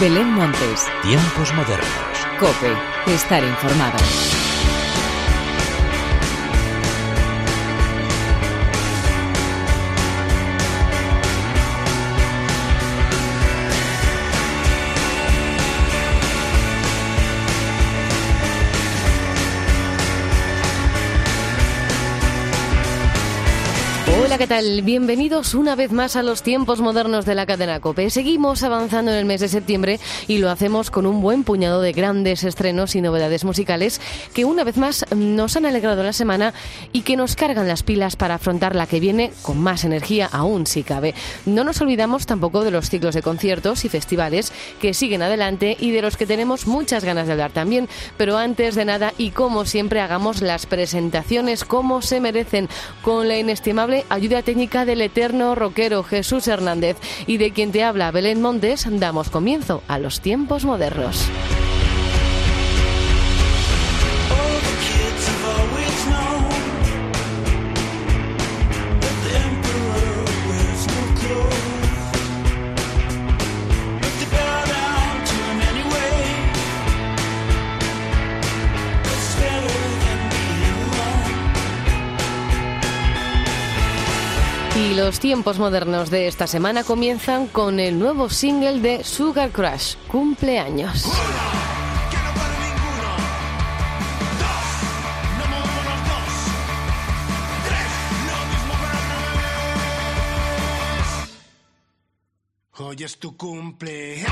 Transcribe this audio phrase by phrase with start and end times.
[0.00, 0.86] Belén Montes.
[1.02, 2.26] Tiempos modernos.
[2.38, 2.70] Cope.
[3.06, 3.96] Estar informado.
[24.36, 24.82] Hola, ¿qué tal?
[24.82, 28.10] Bienvenidos una vez más a los tiempos modernos de la cadena Cope.
[28.10, 31.92] Seguimos avanzando en el mes de septiembre y lo hacemos con un buen puñado de
[31.92, 33.98] grandes estrenos y novedades musicales
[34.34, 36.52] que una vez más nos han alegrado la semana
[36.92, 40.66] y que nos cargan las pilas para afrontar la que viene con más energía aún
[40.66, 41.14] si cabe.
[41.46, 45.92] No nos olvidamos tampoco de los ciclos de conciertos y festivales que siguen adelante y
[45.92, 47.88] de los que tenemos muchas ganas de hablar también.
[48.18, 52.68] Pero antes de nada y como siempre hagamos las presentaciones como se merecen
[53.00, 58.10] con la inestimable ayuda técnica del eterno rockero Jesús Hernández y de quien te habla
[58.10, 61.28] Belén Montes, damos comienzo a los tiempos modernos.
[85.06, 91.04] Los tiempos modernos de esta semana comienzan con el nuevo single de Sugar Crush, Cumpleaños.
[102.78, 104.26] Hoy es tu cumpleaños,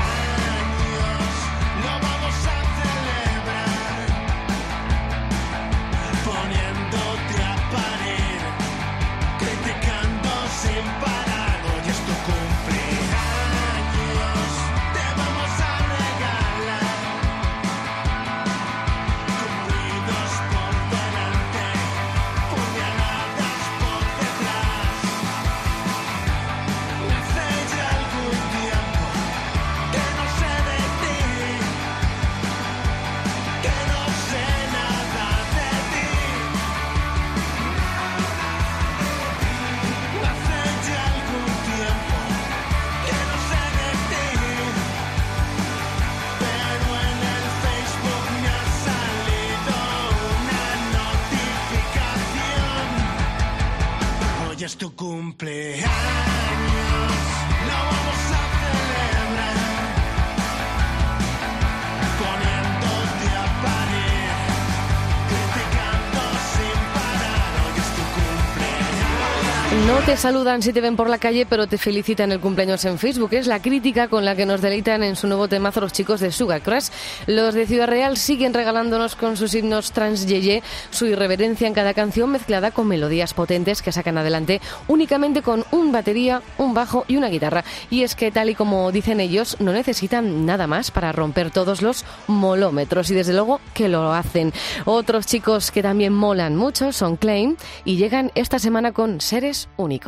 [70.17, 73.33] saludan si te ven por la calle, pero te felicitan el cumpleaños en Facebook.
[73.33, 76.31] Es la crítica con la que nos deleitan en su nuevo temazo los chicos de
[76.31, 76.89] Sugar Crush.
[77.27, 81.93] Los de Ciudad Real siguen regalándonos con sus himnos trans yeye su irreverencia en cada
[81.93, 87.17] canción mezclada con melodías potentes que sacan adelante únicamente con un batería, un bajo y
[87.17, 87.65] una guitarra.
[87.89, 91.81] Y es que tal y como dicen ellos, no necesitan nada más para romper todos
[91.81, 94.53] los molómetros y desde luego que lo hacen.
[94.85, 100.04] Otros chicos que también molan mucho son Klein y llegan esta semana con seres únicos.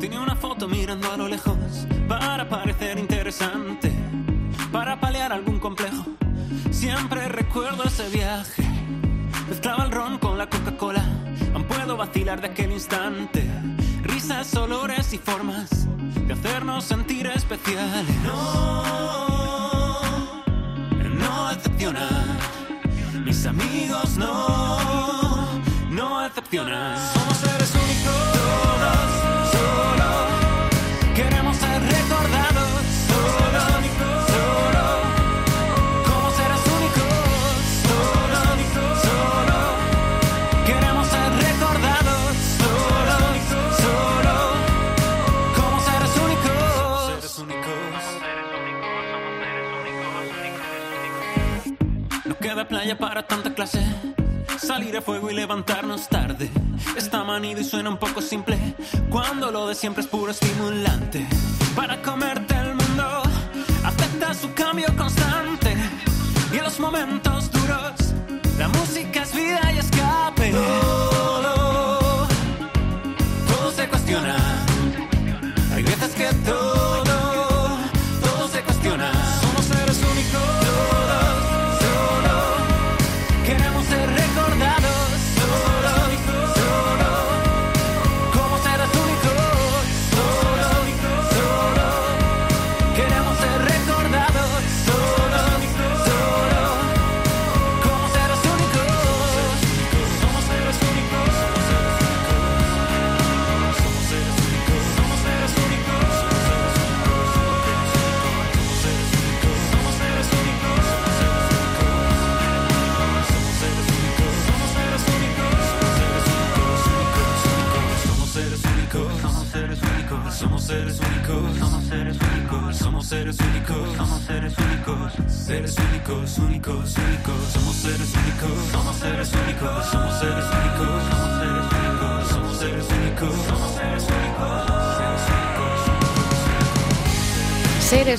[0.00, 1.56] Tenía una foto mirando a lo lejos
[2.08, 3.92] para parecer interesante,
[4.72, 6.04] para paliar algún complejo.
[6.70, 8.64] Siempre recuerdo ese viaje.
[9.48, 11.04] Mezclaba el ron con la Coca-Cola.
[11.54, 13.48] Aún puedo vacilar de aquel instante.
[14.02, 15.86] Risas, olores y formas
[16.26, 18.16] de hacernos sentir especiales.
[18.24, 18.82] No,
[21.04, 22.55] no decepcionan.
[23.26, 24.78] Mis amigos no,
[25.90, 26.96] no decepcionan.
[27.12, 28.05] Somos seres únicos.
[54.58, 56.50] Salir a fuego y levantarnos tarde.
[56.96, 58.58] Está manido y suena un poco simple.
[59.10, 61.26] Cuando lo de siempre es puro estimulante.
[61.74, 63.22] Para comerte el mundo,
[63.84, 65.76] acepta su cambio constante.
[66.52, 68.05] Y en los momentos duros,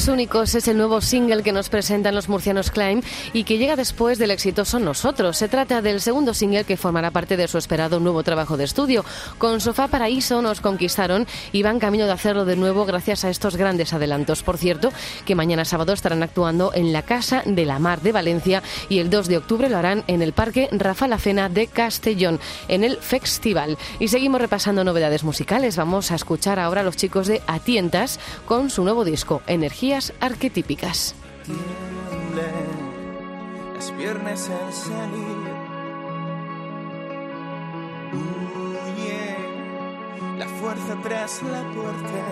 [0.07, 4.17] Únicos es el nuevo single que nos presentan los murcianos Climb y que llega después
[4.17, 5.37] del exitoso Nosotros.
[5.37, 9.03] Se trata del segundo single que formará parte de su esperado nuevo trabajo de estudio.
[9.37, 13.55] Con Sofá Paraíso nos conquistaron y van camino de hacerlo de nuevo gracias a estos
[13.55, 14.43] grandes adelantos.
[14.43, 14.91] Por cierto,
[15.25, 19.09] que mañana sábado estarán actuando en la Casa de la Mar de Valencia y el
[19.09, 23.77] 2 de octubre lo harán en el Parque Rafa Lafena de Castellón, en el Festival.
[23.99, 25.75] Y seguimos repasando novedades musicales.
[25.75, 29.41] Vamos a escuchar ahora a los chicos de Atientas con su nuevo disco,
[29.97, 31.15] Energías Arquetípicas.
[33.79, 35.37] es viernes en salir.
[38.13, 39.35] Huye
[40.37, 42.23] la fuerza tras la puerta.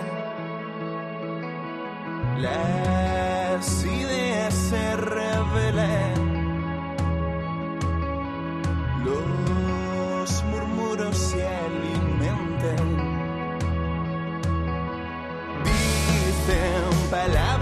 [2.38, 6.14] Las ideas se revelan.
[9.04, 12.86] Los murmuros se alimentan.
[15.64, 17.55] Dicen palabras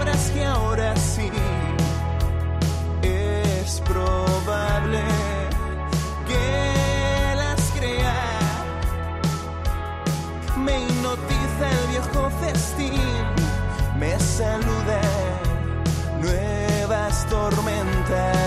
[18.07, 18.44] that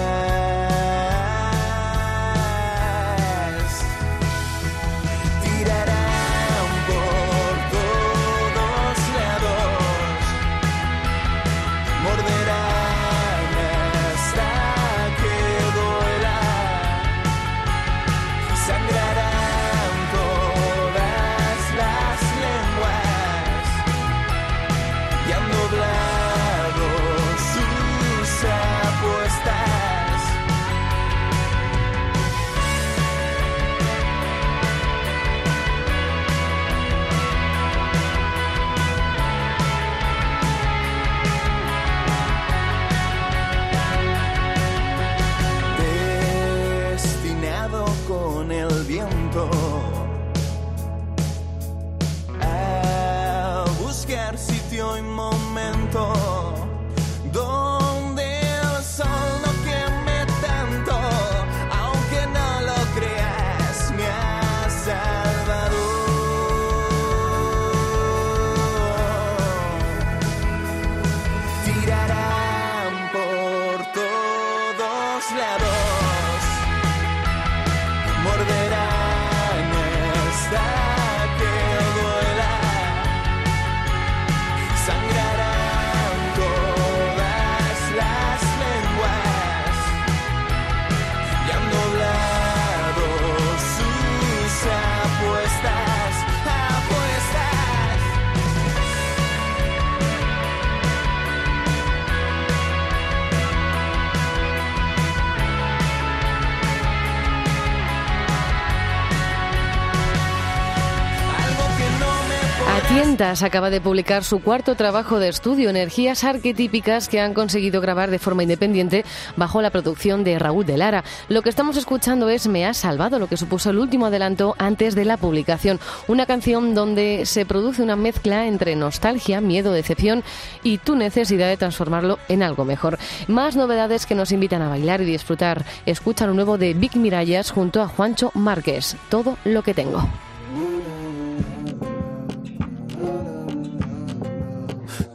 [113.43, 118.19] acaba de publicar su cuarto trabajo de estudio, Energías Arquetípicas, que han conseguido grabar de
[118.19, 119.05] forma independiente
[119.37, 121.05] bajo la producción de Raúl de Lara.
[121.29, 124.95] Lo que estamos escuchando es Me ha salvado, lo que supuso el último adelanto antes
[124.95, 125.79] de la publicación.
[126.09, 130.25] Una canción donde se produce una mezcla entre nostalgia, miedo, decepción
[130.63, 132.99] y tu necesidad de transformarlo en algo mejor.
[133.27, 135.65] Más novedades que nos invitan a bailar y disfrutar.
[135.87, 138.97] Escucha lo nuevo de Vic Mirallas junto a Juancho Márquez.
[139.09, 140.09] Todo lo que tengo.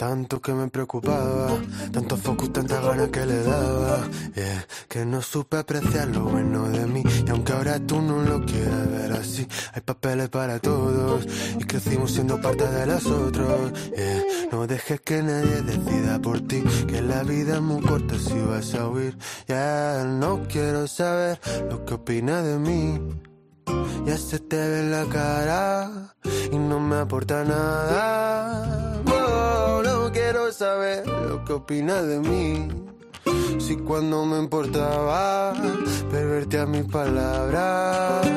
[0.03, 1.47] Tanto que me preocupaba,
[1.93, 4.05] tanto focus, tanta ganas que le daba.
[4.35, 7.03] yeah, que no supe apreciar lo bueno de mí.
[7.25, 11.25] Y aunque ahora tú no lo quieres ver así, hay papeles para todos.
[11.57, 13.71] Y crecimos siendo parte de los otros.
[13.95, 14.23] yeah.
[14.51, 16.61] no dejes que nadie decida por ti.
[16.85, 19.17] Que la vida es muy corta si vas a huir.
[19.47, 23.32] Ya no quiero saber lo que opina de mí.
[24.05, 25.89] Ya se te ve la cara
[26.51, 29.01] y no me aporta nada.
[29.07, 32.67] Oh, no quiero saber lo que opinas de mí.
[33.59, 35.53] Si cuando me importaba
[36.11, 38.27] pervertir a mis palabras.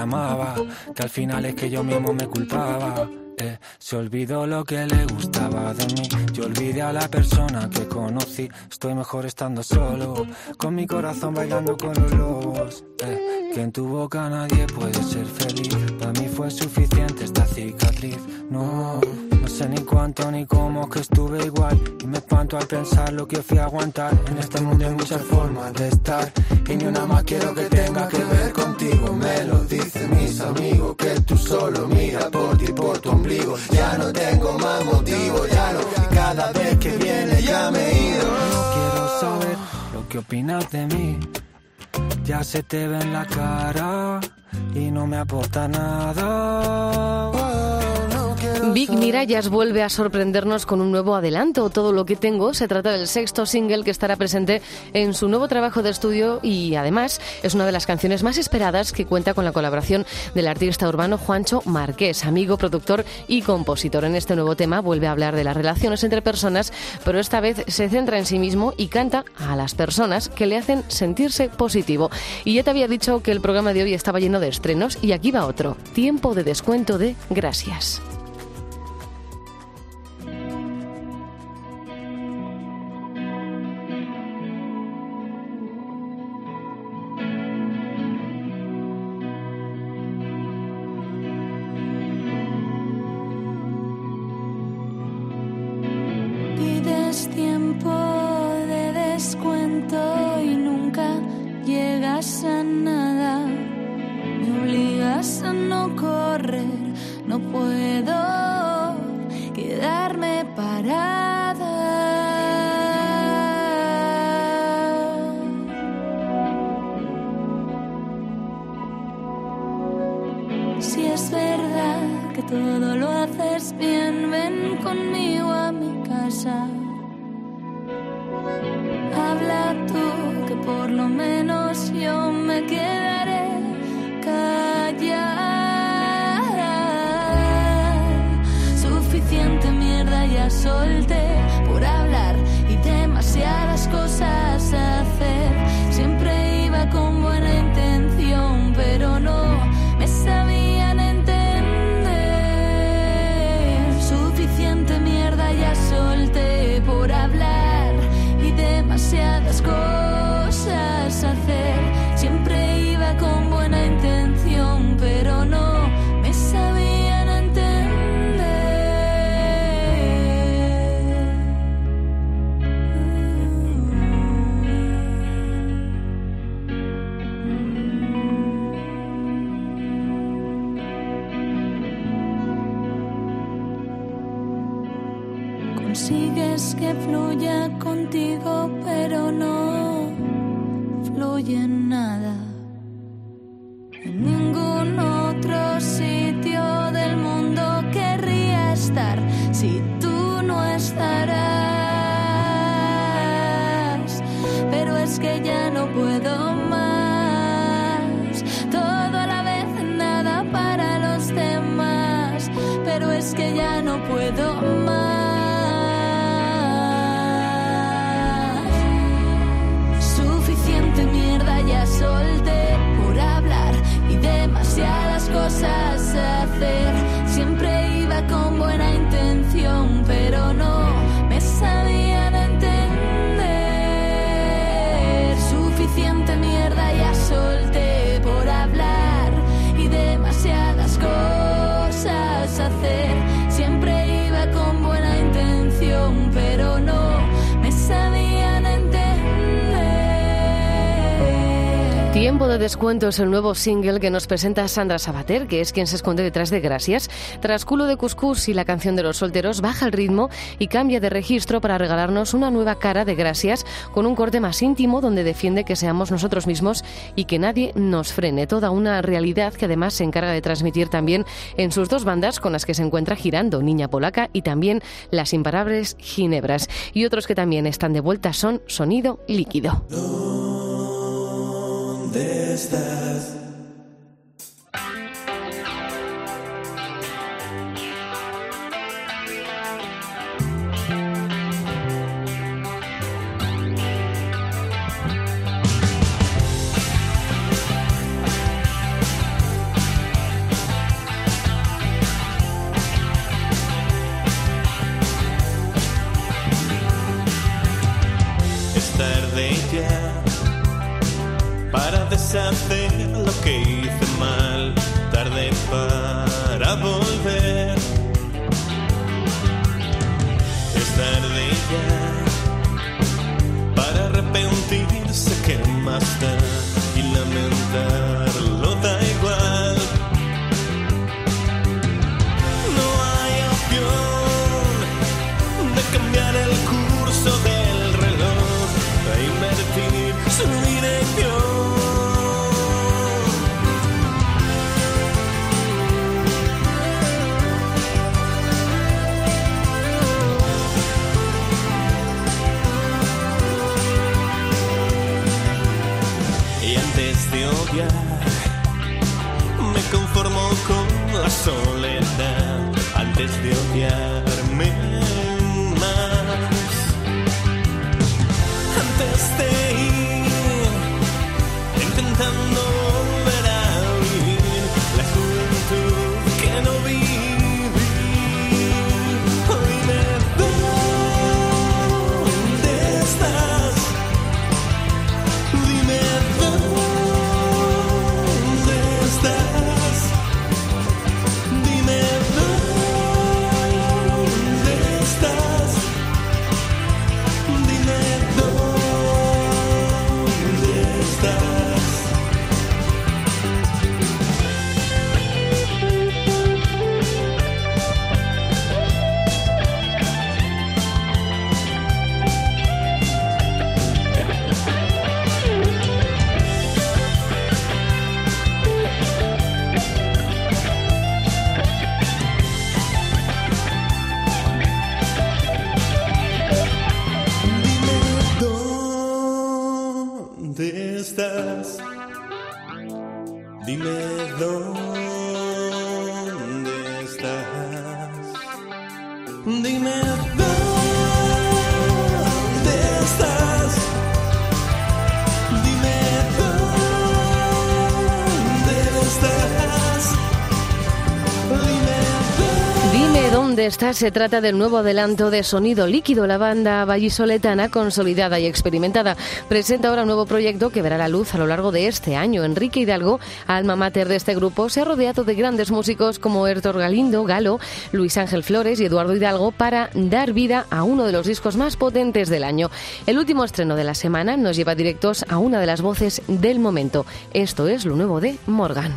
[0.00, 0.54] Reclamaba,
[0.94, 3.08] que al final es que yo mismo me culpaba.
[3.36, 3.58] eh.
[3.78, 6.08] Se olvidó lo que le gustaba de mí.
[6.32, 8.48] Yo olvidé a la persona que conocí.
[8.70, 10.26] Estoy mejor estando solo,
[10.56, 12.84] con mi corazón bailando con los lobos.
[13.04, 13.50] eh.
[13.54, 15.74] Que en tu boca nadie puede ser feliz.
[15.98, 18.18] Para mí fue suficiente esta cicatriz.
[18.50, 19.00] No,
[19.50, 21.78] sé ni cuánto ni cómo que estuve igual.
[22.02, 24.12] Y me espanto al pensar lo que fui a aguantar.
[24.28, 26.32] En este mundo hay muchas formas de estar.
[26.68, 29.12] Y ni una más quiero que tenga que ver contigo.
[29.14, 30.96] Me lo dicen mis amigos.
[30.96, 33.56] Que tú solo mira por ti, por tu ombligo.
[33.70, 35.80] Ya no tengo más motivo, ya no.
[35.80, 38.28] Y cada vez que viene ya me he ido.
[38.54, 39.56] No quiero saber
[39.94, 41.18] lo que opinas de mí.
[42.24, 44.20] Ya se te ve en la cara
[44.74, 47.30] y no me aporta nada.
[47.32, 47.89] Quiero
[48.72, 51.70] Big Mirallas vuelve a sorprendernos con un nuevo adelanto.
[51.70, 54.62] Todo lo que tengo se trata del sexto single que estará presente
[54.92, 58.92] en su nuevo trabajo de estudio y además es una de las canciones más esperadas
[58.92, 64.04] que cuenta con la colaboración del artista urbano Juancho Marqués, amigo, productor y compositor.
[64.04, 66.72] En este nuevo tema vuelve a hablar de las relaciones entre personas,
[67.04, 70.56] pero esta vez se centra en sí mismo y canta a las personas que le
[70.56, 72.10] hacen sentirse positivo.
[72.44, 75.12] Y ya te había dicho que el programa de hoy estaba lleno de estrenos y
[75.12, 75.76] aquí va otro.
[75.92, 78.00] Tiempo de descuento de Gracias.
[120.80, 126.66] Si es verdad que todo lo haces bien, ven conmigo a mi casa.
[129.14, 133.48] Habla tú, que por lo menos yo me quedaré
[134.22, 135.50] callada.
[138.74, 141.39] Suficiente mierda ya solté
[185.90, 190.14] Consigues que fluya contigo, pero no
[191.02, 192.49] fluye nada.
[252.50, 255.94] De descuento es el nuevo single que nos presenta Sandra Sabater, que es quien se
[255.94, 257.08] esconde detrás de Gracias.
[257.40, 260.98] Tras Culo de Cuscús y la canción de los solteros, baja el ritmo y cambia
[260.98, 265.22] de registro para regalarnos una nueva cara de Gracias con un corte más íntimo donde
[265.22, 266.82] defiende que seamos nosotros mismos
[267.14, 268.48] y que nadie nos frene.
[268.48, 271.26] Toda una realidad que además se encarga de transmitir también
[271.56, 275.32] en sus dos bandas con las que se encuentra girando, Niña Polaca y también Las
[275.34, 276.68] Imparables Ginebras.
[276.94, 279.84] Y otros que también están de vuelta son Sonido Líquido.
[282.12, 283.39] ¿Dónde estás?
[312.10, 314.74] Deshacer lo que hice mal.
[315.12, 317.78] Tarde para volver.
[320.80, 321.88] Es tarde ya
[323.76, 326.36] para arrepentirse que más da
[326.96, 328.09] y lamentarlo
[357.70, 357.92] odiar,
[359.72, 362.72] me conformo con la soledad.
[362.94, 364.29] Antes de odiarme
[439.50, 440.09] Dime
[453.60, 453.98] dónde estás.
[453.98, 456.26] Se trata del nuevo adelanto de sonido líquido.
[456.26, 459.18] La banda vallisoletana, consolidada y experimentada,
[459.50, 462.42] presenta ahora un nuevo proyecto que verá la luz a lo largo de este año.
[462.42, 466.78] Enrique Hidalgo, alma mater de este grupo, se ha rodeado de grandes músicos como Héctor
[466.78, 467.60] Galindo, Galo,
[467.92, 471.76] Luis Ángel Flores y Eduardo Hidalgo para dar vida a uno de los discos más
[471.76, 472.70] potentes del año.
[473.06, 476.60] El último estreno de la semana nos lleva directos a una de las voces del
[476.60, 477.04] momento.
[477.34, 478.94] Esto es lo nuevo de Morgan.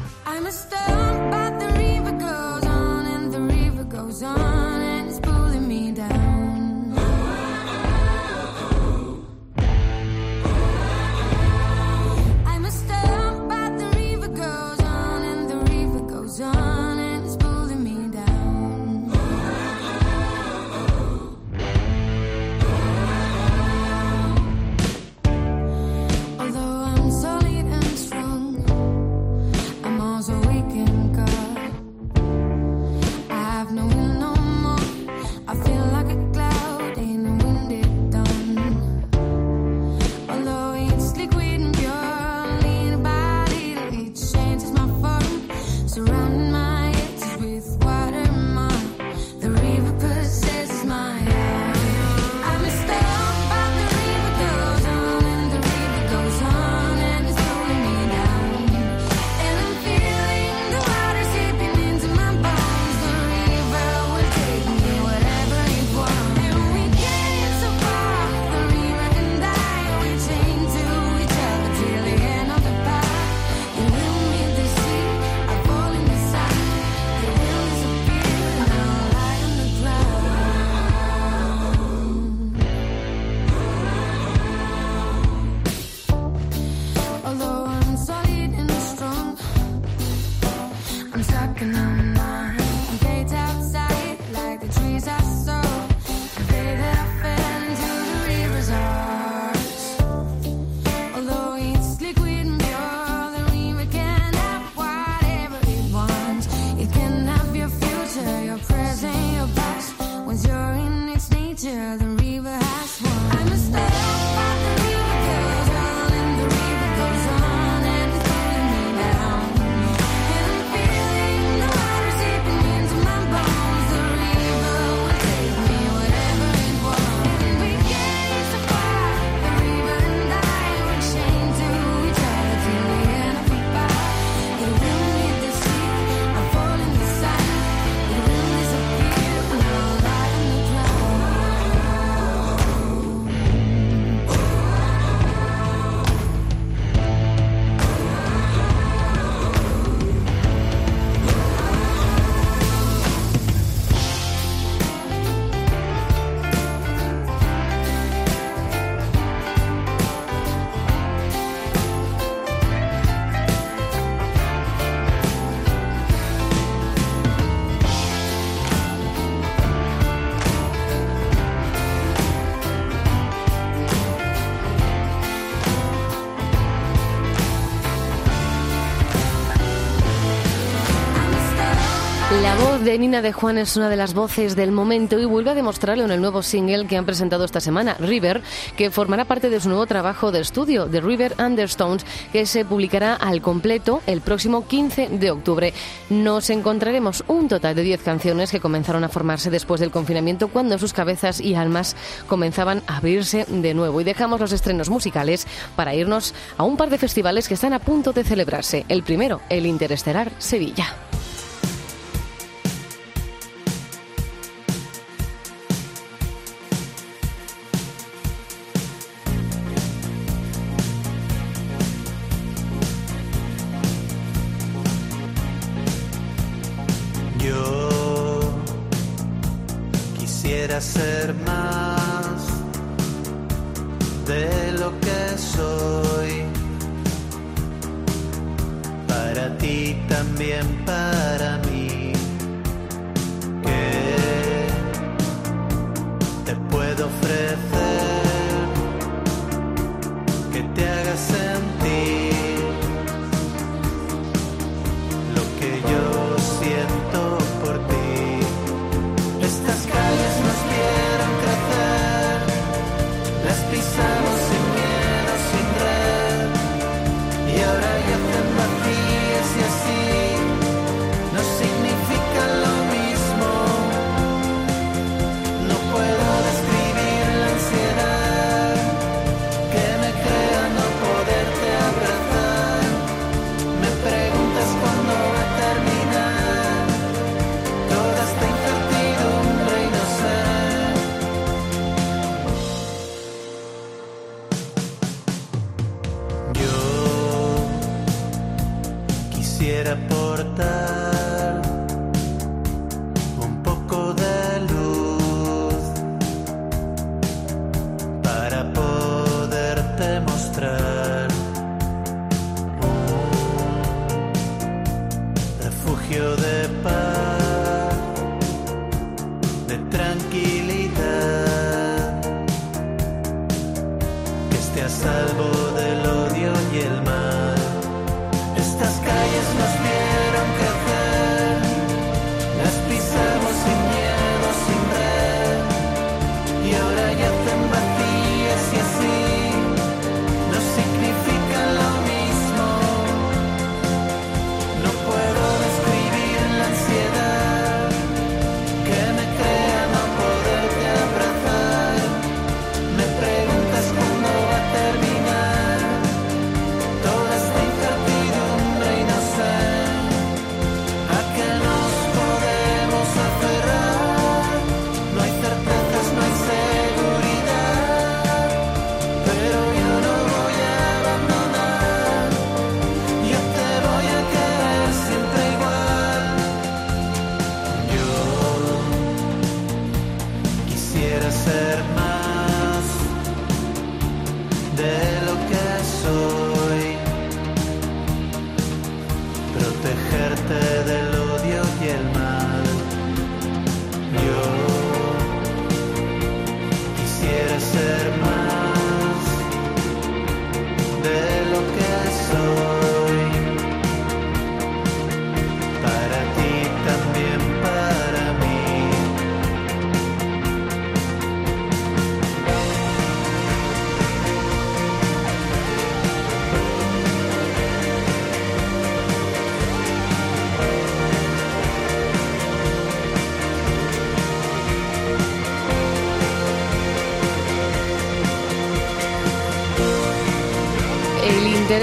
[182.94, 186.04] De Nina de Juan es una de las voces del momento y vuelve a demostrarlo
[186.04, 188.44] en el nuevo single que han presentado esta semana, River,
[188.78, 193.16] que formará parte de su nuevo trabajo de estudio, The River Understones, que se publicará
[193.16, 195.74] al completo el próximo 15 de octubre.
[196.12, 200.78] Nos encontraremos un total de 10 canciones que comenzaron a formarse después del confinamiento cuando
[200.78, 201.96] sus cabezas y almas
[202.28, 204.02] comenzaban a abrirse de nuevo.
[204.02, 207.80] Y dejamos los estrenos musicales para irnos a un par de festivales que están a
[207.80, 208.86] punto de celebrarse.
[208.88, 210.94] El primero, el Interestelar Sevilla.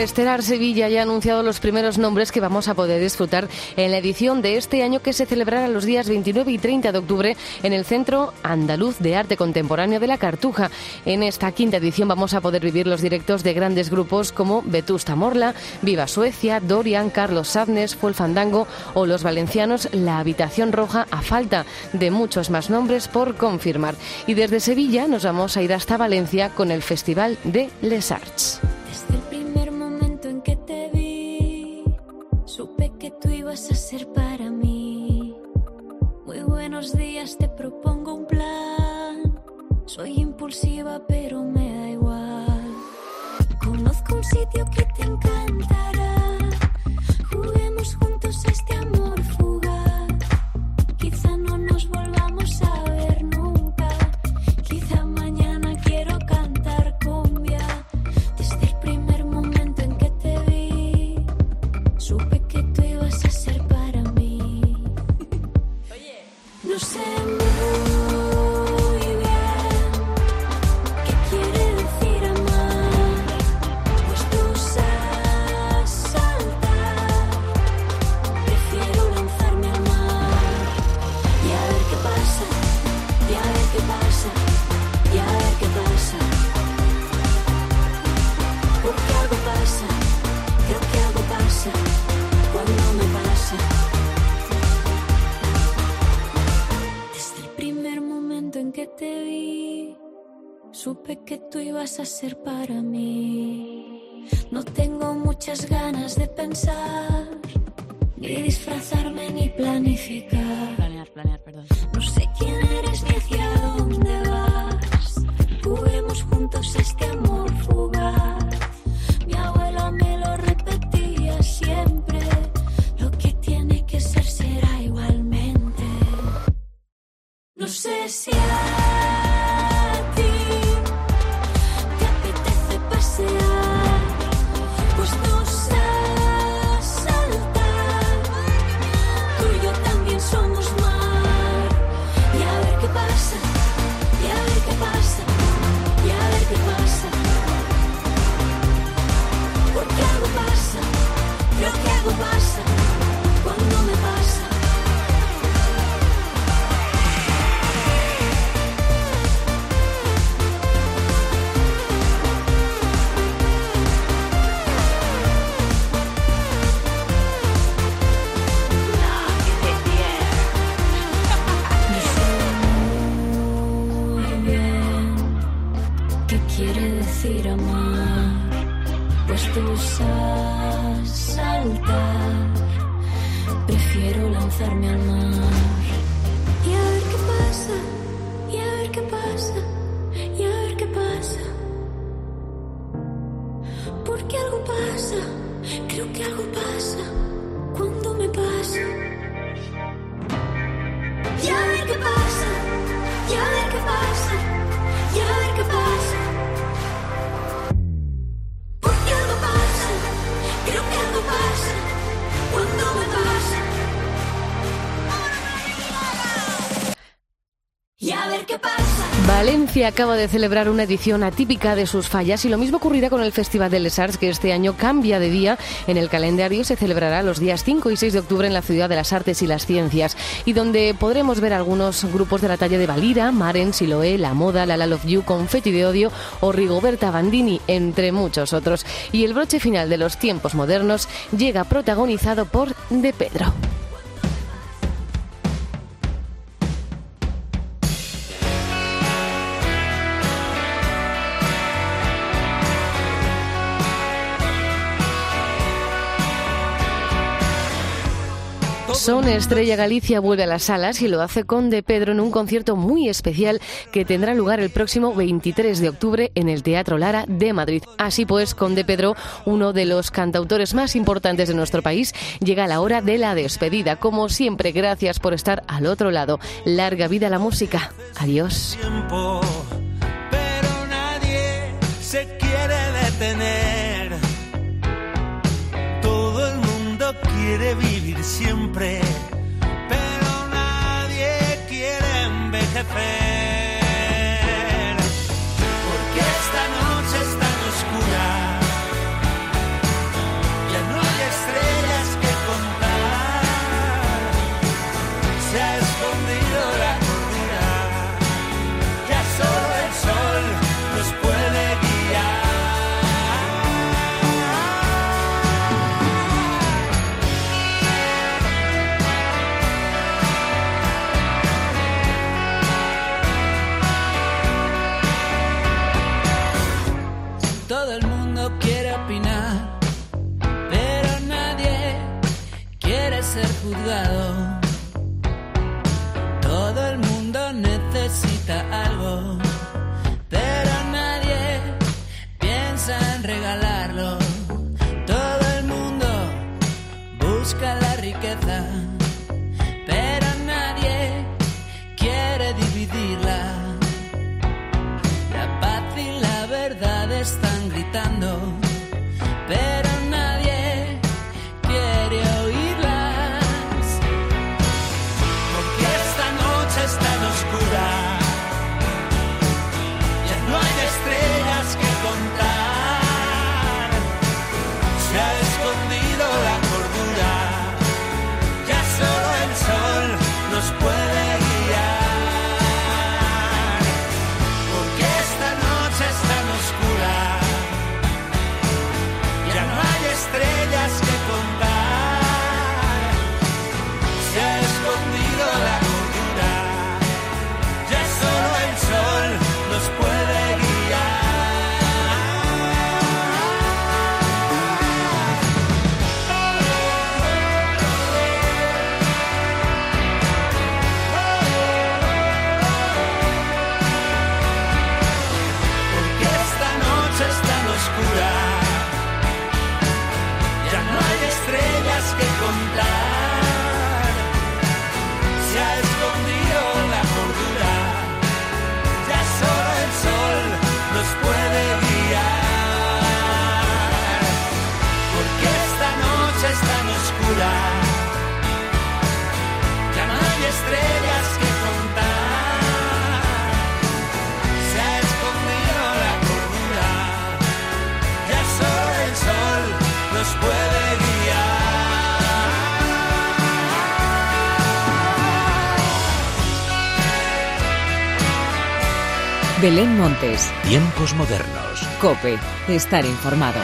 [0.00, 3.90] El Interestelar Sevilla ya ha anunciado los primeros nombres que vamos a poder disfrutar en
[3.90, 7.36] la edición de este año que se celebrará los días 29 y 30 de octubre
[7.62, 10.70] en el Centro Andaluz de Arte Contemporáneo de la Cartuja.
[11.04, 15.16] En esta quinta edición vamos a poder vivir los directos de grandes grupos como Vetusta
[15.16, 21.20] Morla, Viva Suecia, Dorian, Carlos Sadnes, Fuel Fandango o los valencianos La Habitación Roja a
[21.20, 23.96] falta de muchos más nombres por confirmar.
[24.26, 28.62] Y desde Sevilla nos vamos a ir hasta Valencia con el Festival de Les Arts.
[33.50, 35.34] Ibas a ser para mí.
[36.24, 39.42] Muy buenos días, te propongo un plan.
[39.86, 41.59] Soy impulsiva, pero me
[100.82, 104.24] Supe que tú ibas a ser para mí.
[104.50, 107.28] No tengo muchas ganas de pensar,
[108.16, 110.76] ni disfrazarme ni planificar.
[110.76, 111.66] Planear, planear, perdón.
[111.92, 115.22] No sé quién eres ni hacia dónde vas.
[115.62, 118.44] Juguemos juntos este amor fugaz.
[119.26, 122.20] Mi abuela me lo repetía siempre.
[122.96, 125.84] Lo que tiene que ser será igualmente.
[127.54, 129.39] No sé si a
[219.26, 223.22] Valencia acaba de celebrar una edición atípica de sus fallas y lo mismo ocurrirá con
[223.22, 226.76] el Festival de Les Arts que este año cambia de día en el calendario se
[226.76, 229.46] celebrará los días 5 y 6 de octubre en la Ciudad de las Artes y
[229.46, 234.18] las Ciencias y donde podremos ver algunos grupos de la talla de Valira, Maren, Siloé,
[234.18, 238.84] La Moda, La La Love You, Confetti de Odio o Rigoberta Bandini, entre muchos otros.
[239.12, 243.52] Y el broche final de los tiempos modernos llega protagonizado por De Pedro.
[259.10, 262.30] Son Estrella Galicia vuelve a las salas y lo hace con De Pedro en un
[262.30, 267.24] concierto muy especial que tendrá lugar el próximo 23 de octubre en el Teatro Lara
[267.26, 267.82] de Madrid.
[267.98, 272.68] Así pues, con De Pedro, uno de los cantautores más importantes de nuestro país, llega
[272.68, 273.96] la hora de la despedida.
[273.96, 276.38] Como siempre, gracias por estar al otro lado.
[276.64, 277.92] Larga vida la música.
[278.16, 278.78] Adiós.
[287.22, 289.00] Quiere vivir siempre,
[289.88, 291.32] pero nadie
[291.68, 292.90] quiere envejecer.
[295.86, 296.89] Porque esta noche
[348.36, 348.89] la
[459.70, 460.50] Belén Montes.
[460.64, 461.86] Tiempos modernos.
[462.00, 462.36] Cope.
[462.66, 463.60] Estar informado.